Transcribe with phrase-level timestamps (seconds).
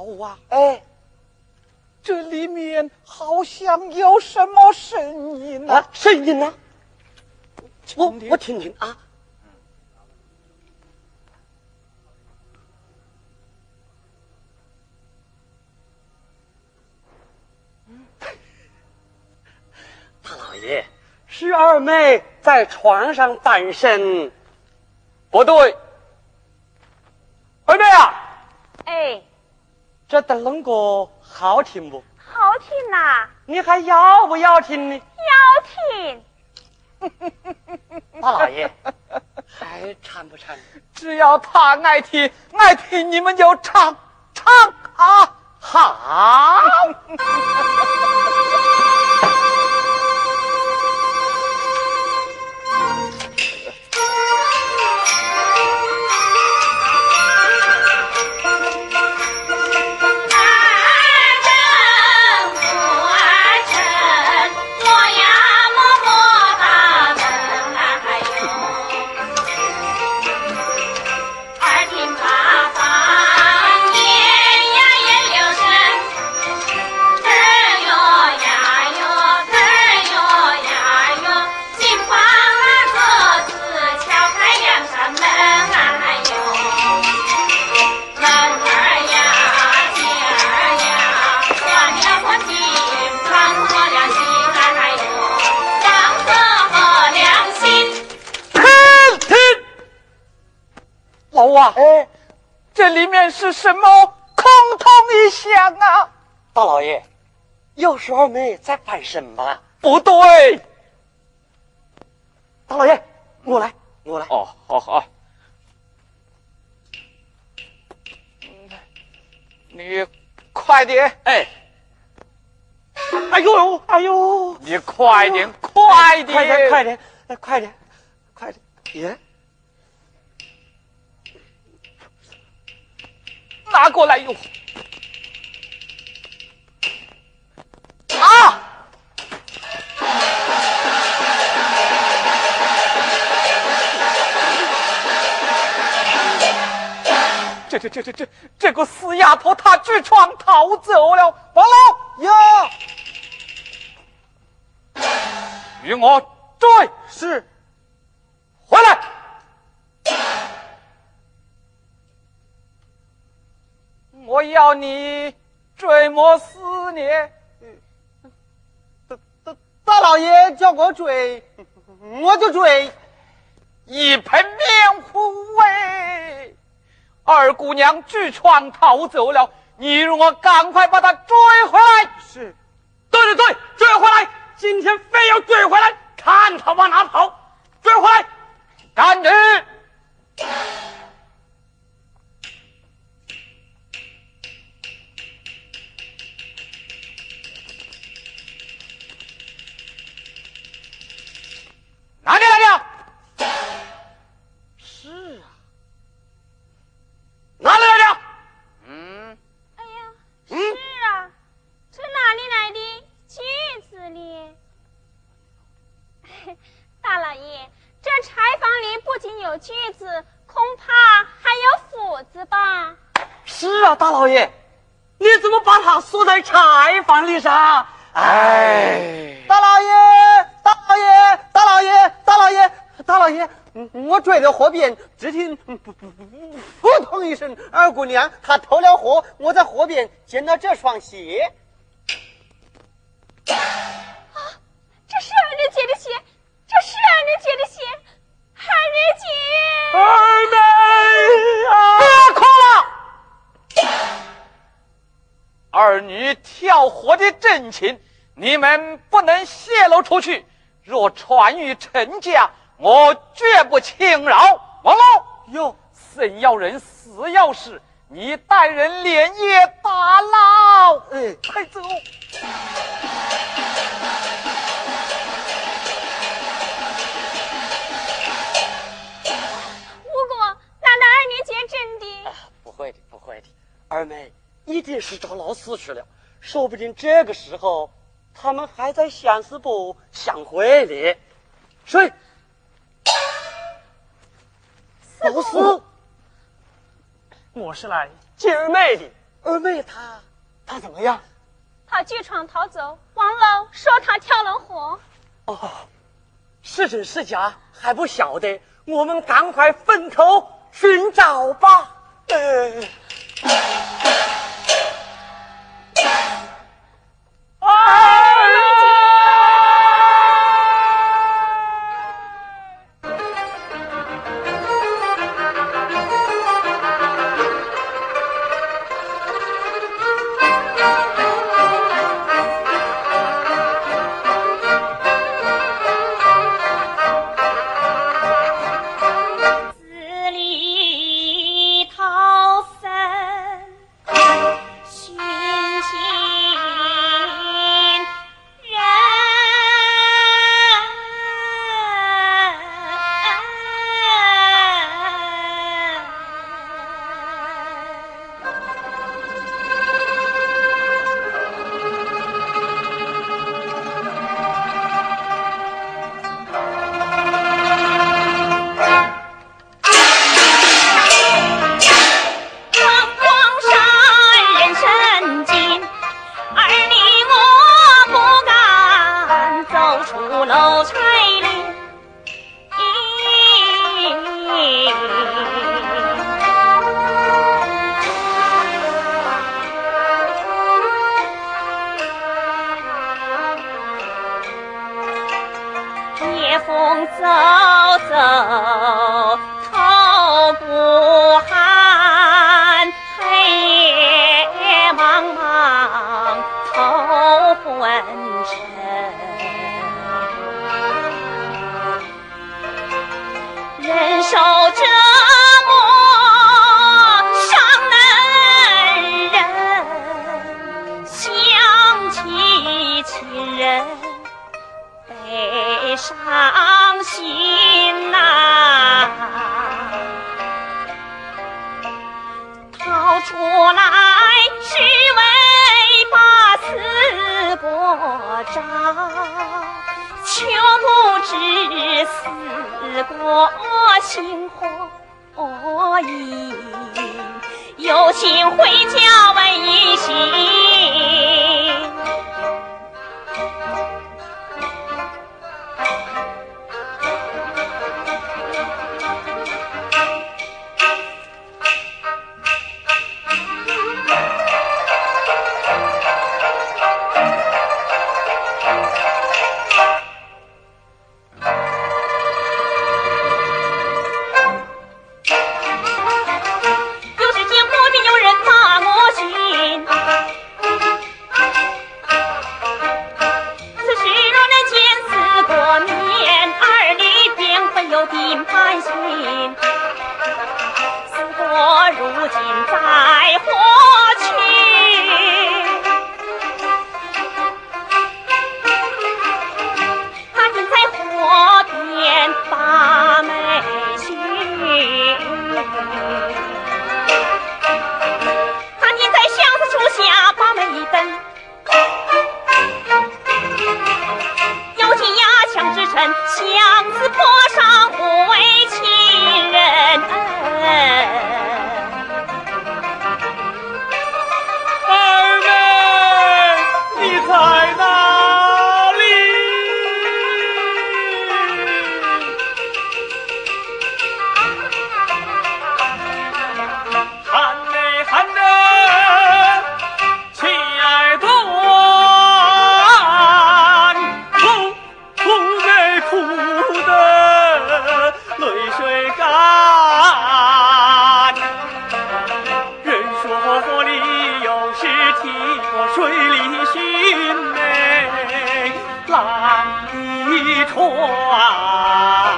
[0.00, 0.82] 老王，哎，
[2.02, 5.90] 这里面好像有什么声音啊？
[5.92, 6.54] 声音呢？
[7.96, 8.96] 我我听听啊。
[20.22, 20.82] 大老爷，
[21.26, 24.32] 是二妹在床上单身。
[25.30, 25.76] 不对，
[27.66, 28.46] 二妹啊，
[28.86, 29.22] 哎，
[30.10, 32.02] 这灯笼歌好听不？
[32.18, 33.28] 好听呐！
[33.46, 35.00] 你还要不要听呢？
[35.30, 36.24] 要听。
[38.20, 38.68] 大老爷，
[39.46, 40.56] 还唱不唱？
[40.96, 43.96] 只要他爱听，爱听你们就唱
[44.34, 44.52] 唱
[44.96, 45.32] 啊！
[45.60, 45.96] 好。
[102.90, 104.44] 里面是什么空
[104.78, 104.86] 空
[105.26, 106.10] 一响啊？
[106.52, 107.02] 大老爷，
[107.74, 109.62] 又是二妹在翻身吧？
[109.80, 110.60] 不对，
[112.66, 113.02] 大老爷，
[113.44, 113.72] 我来，
[114.04, 114.26] 我来。
[114.28, 115.04] 哦，好好。
[119.72, 120.06] 你
[120.52, 121.46] 快点，哎，
[123.32, 126.98] 哎呦，哎呦，你快点，快点，快点，快点，
[127.40, 127.74] 快点，
[128.34, 128.60] 快点，
[128.94, 129.18] 耶！
[133.70, 134.34] 拿过来用。
[138.20, 138.58] 啊！
[147.68, 148.28] 这这这这这
[148.58, 151.32] 这个死丫头，她据传逃走了。
[151.54, 152.70] 王老呀，
[155.84, 156.20] 与我
[156.58, 156.68] 追，
[157.08, 157.48] 是，
[158.66, 158.98] 回来。
[164.26, 165.34] 我要你
[165.76, 167.32] 追我思念，
[169.08, 171.42] 大大大老爷叫我追，
[172.22, 172.90] 我就追。
[173.86, 174.56] 一盆面
[177.24, 181.36] 二姑娘据传逃走了，你让我赶快把她追
[181.70, 182.10] 回来。
[182.20, 182.54] 是，
[183.10, 184.28] 对对对，追回来！
[184.56, 185.89] 今天非要追回来，
[223.94, 224.50] 大老爷，
[225.18, 227.86] 你怎么把他锁在柴房里上？
[228.12, 229.88] 哎，大老爷。
[230.62, 232.70] 大老爷，大老爷，大老爷，
[233.06, 233.48] 大老爷，
[233.92, 235.78] 我追到河边，只听“扑
[237.04, 241.52] 通”一声，二姑娘她投了河，我在河边捡到这双鞋。
[243.46, 243.54] 啊，
[245.08, 246.10] 这是二人姐的鞋，
[246.68, 247.80] 这是二人姐的鞋，
[248.56, 249.24] 二人姐，
[255.80, 257.98] 儿女跳河的真情，
[258.34, 260.44] 你们不能泄露出去。
[260.84, 264.36] 若传于陈家，我绝不轻饶。
[264.82, 265.74] 王龙，哟，
[266.14, 270.98] 生要人，死要事，你带人连夜打捞。
[271.12, 271.80] 哎，快走！
[271.80, 271.88] 不
[280.28, 280.46] 过，
[280.82, 282.28] 难道二女姐真的？
[282.28, 283.46] 啊，不会的，不会的，
[283.88, 284.30] 二妹
[284.64, 286.06] 一定是找老师去了，
[286.40, 287.90] 说不定这个时候。
[288.32, 291.18] 他们还在相思部相会呢，
[291.84, 292.12] 谁？
[295.20, 295.82] 老师，
[297.52, 299.10] 我是来接二妹的。
[299.42, 300.20] 二妹她
[300.64, 301.20] 她怎么样？
[301.88, 305.00] 她据窗逃走，王老说她跳了河。
[305.46, 305.70] 哦，
[306.62, 311.96] 是真是假还不晓得，我们赶快分头寻找吧。
[312.28, 312.88] 呃。
[317.90, 318.19] Bye.
[426.30, 429.10] 伤心呐。
[432.78, 433.82] 逃出来
[434.62, 434.78] 只
[435.18, 435.20] 为
[436.12, 437.66] 把死婆
[438.54, 438.62] 招
[440.24, 440.46] 却
[440.78, 440.86] 不
[441.26, 443.50] 知死婆
[444.02, 444.48] 心
[445.34, 446.54] 何以？
[447.78, 450.59] 有心回家问一心。
[560.80, 560.96] 不
[561.30, 562.29] 啊。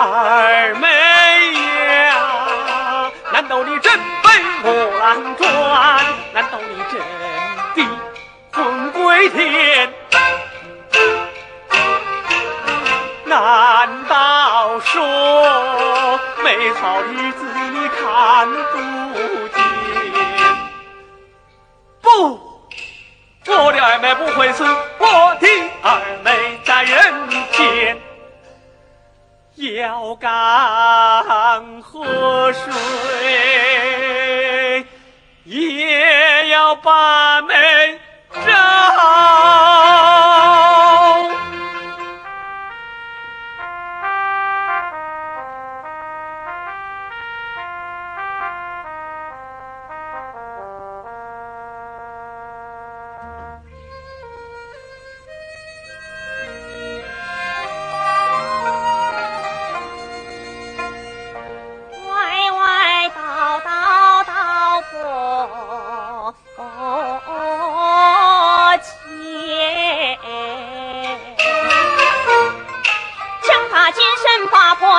[0.00, 0.86] 二妹
[2.06, 4.28] 呀，难道你真被
[4.62, 5.44] 我郎转？
[6.32, 7.00] 难道你真
[7.74, 7.78] 的
[8.52, 9.92] 魂归天？
[13.24, 18.78] 难道说美好日子你看不
[19.48, 19.58] 见？
[22.00, 22.38] 不，
[23.48, 24.64] 我的二妹不会死，
[24.98, 25.48] 我的
[25.82, 28.00] 二妹在人间。
[29.58, 30.30] 要干
[31.82, 32.72] 河水，
[35.44, 37.40] 也要把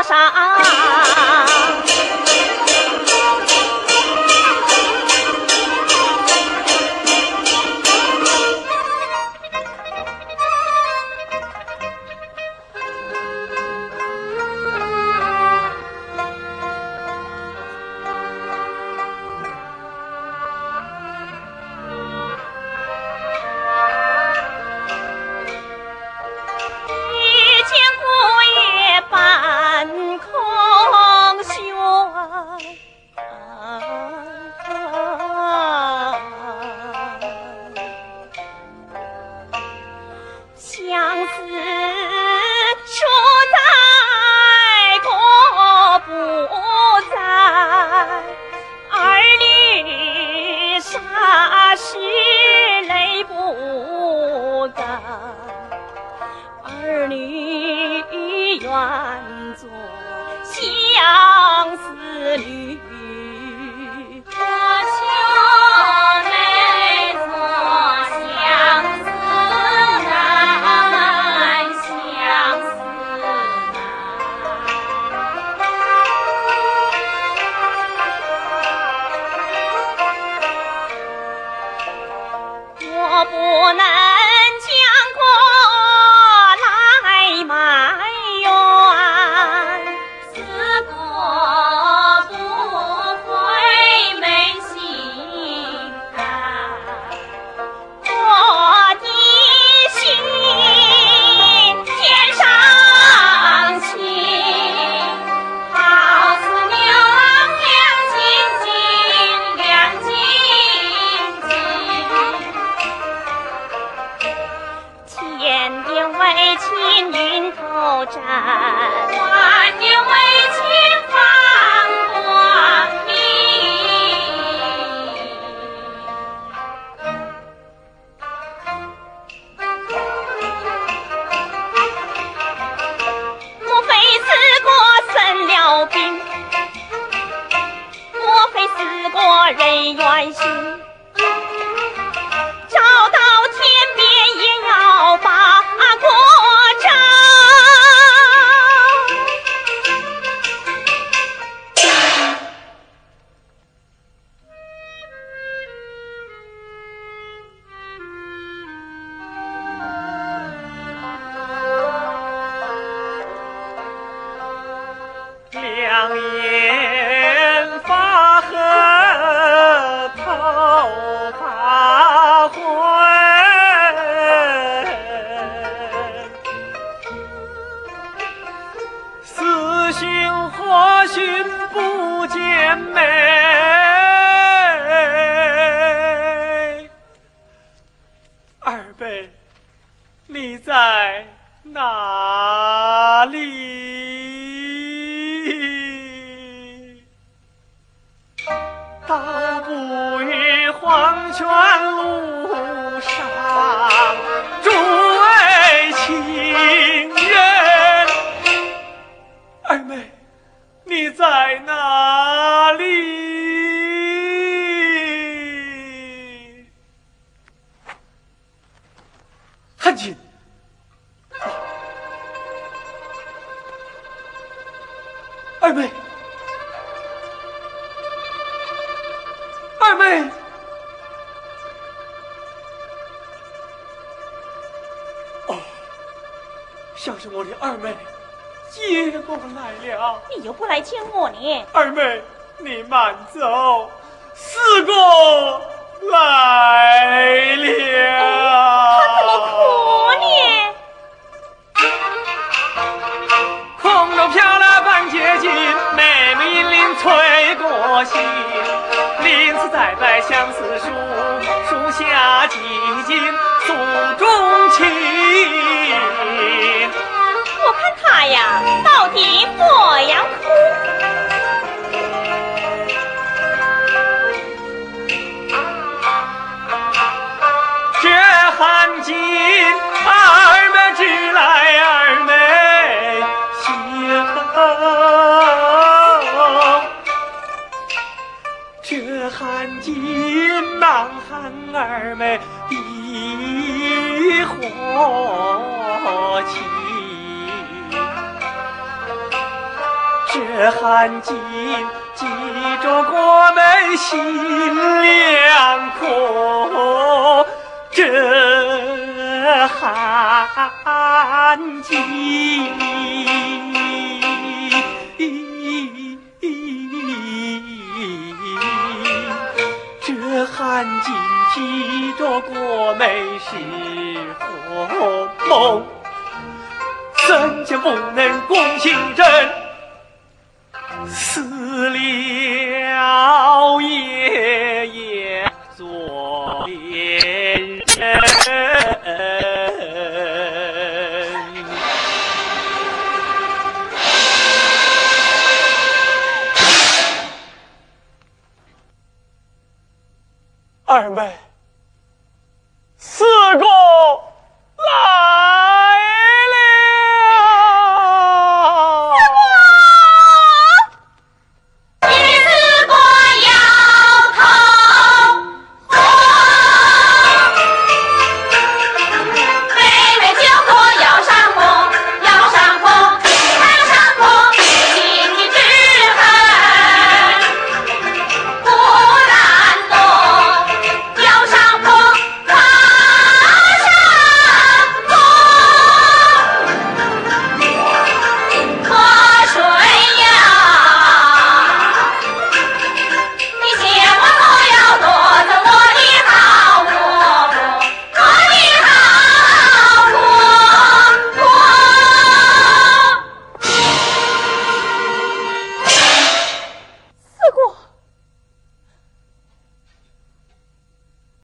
[0.03, 0.68] 沙。
[118.05, 119.28] 站
[188.99, 189.29] 辈，
[190.27, 191.25] 你在
[191.63, 193.47] 哪里？
[199.07, 204.17] 道不与黄泉路上
[204.61, 204.69] 追
[205.93, 207.39] 情人，
[209.63, 210.11] 二妹，
[210.83, 212.18] 你在哪？
[225.61, 225.91] 二妹，
[229.79, 230.31] 二妹，
[235.47, 235.57] 哦，
[236.95, 237.93] 像是我的二妹
[238.69, 240.21] 接过来了。
[240.33, 241.65] 你又不来见我呢？
[241.73, 242.21] 二妹，
[242.57, 243.91] 你慢走，
[244.33, 244.93] 四哥
[246.09, 248.78] 来了。
[258.05, 258.21] 催过心。
[259.23, 260.85] 林子栽在相思树，
[261.69, 262.61] 树下静
[263.05, 263.17] 静
[263.65, 263.73] 诉
[264.17, 264.85] 衷情。
[267.61, 268.61] 我看他呀，
[291.71, 296.57] 寒二妹一火气。
[300.31, 301.35] 这寒尽
[302.15, 302.25] 记
[302.81, 306.07] 着国门心凉苦，
[307.91, 310.47] 这寒
[311.83, 311.99] 尽。
[320.49, 321.13] 这寒尽
[321.53, 323.05] 记着国美
[323.37, 323.55] 是
[324.39, 325.85] 何梦？
[327.27, 329.25] 怎见不能共情真？
[331.07, 331.97] 死了
[333.79, 338.68] 爷爷做恋人。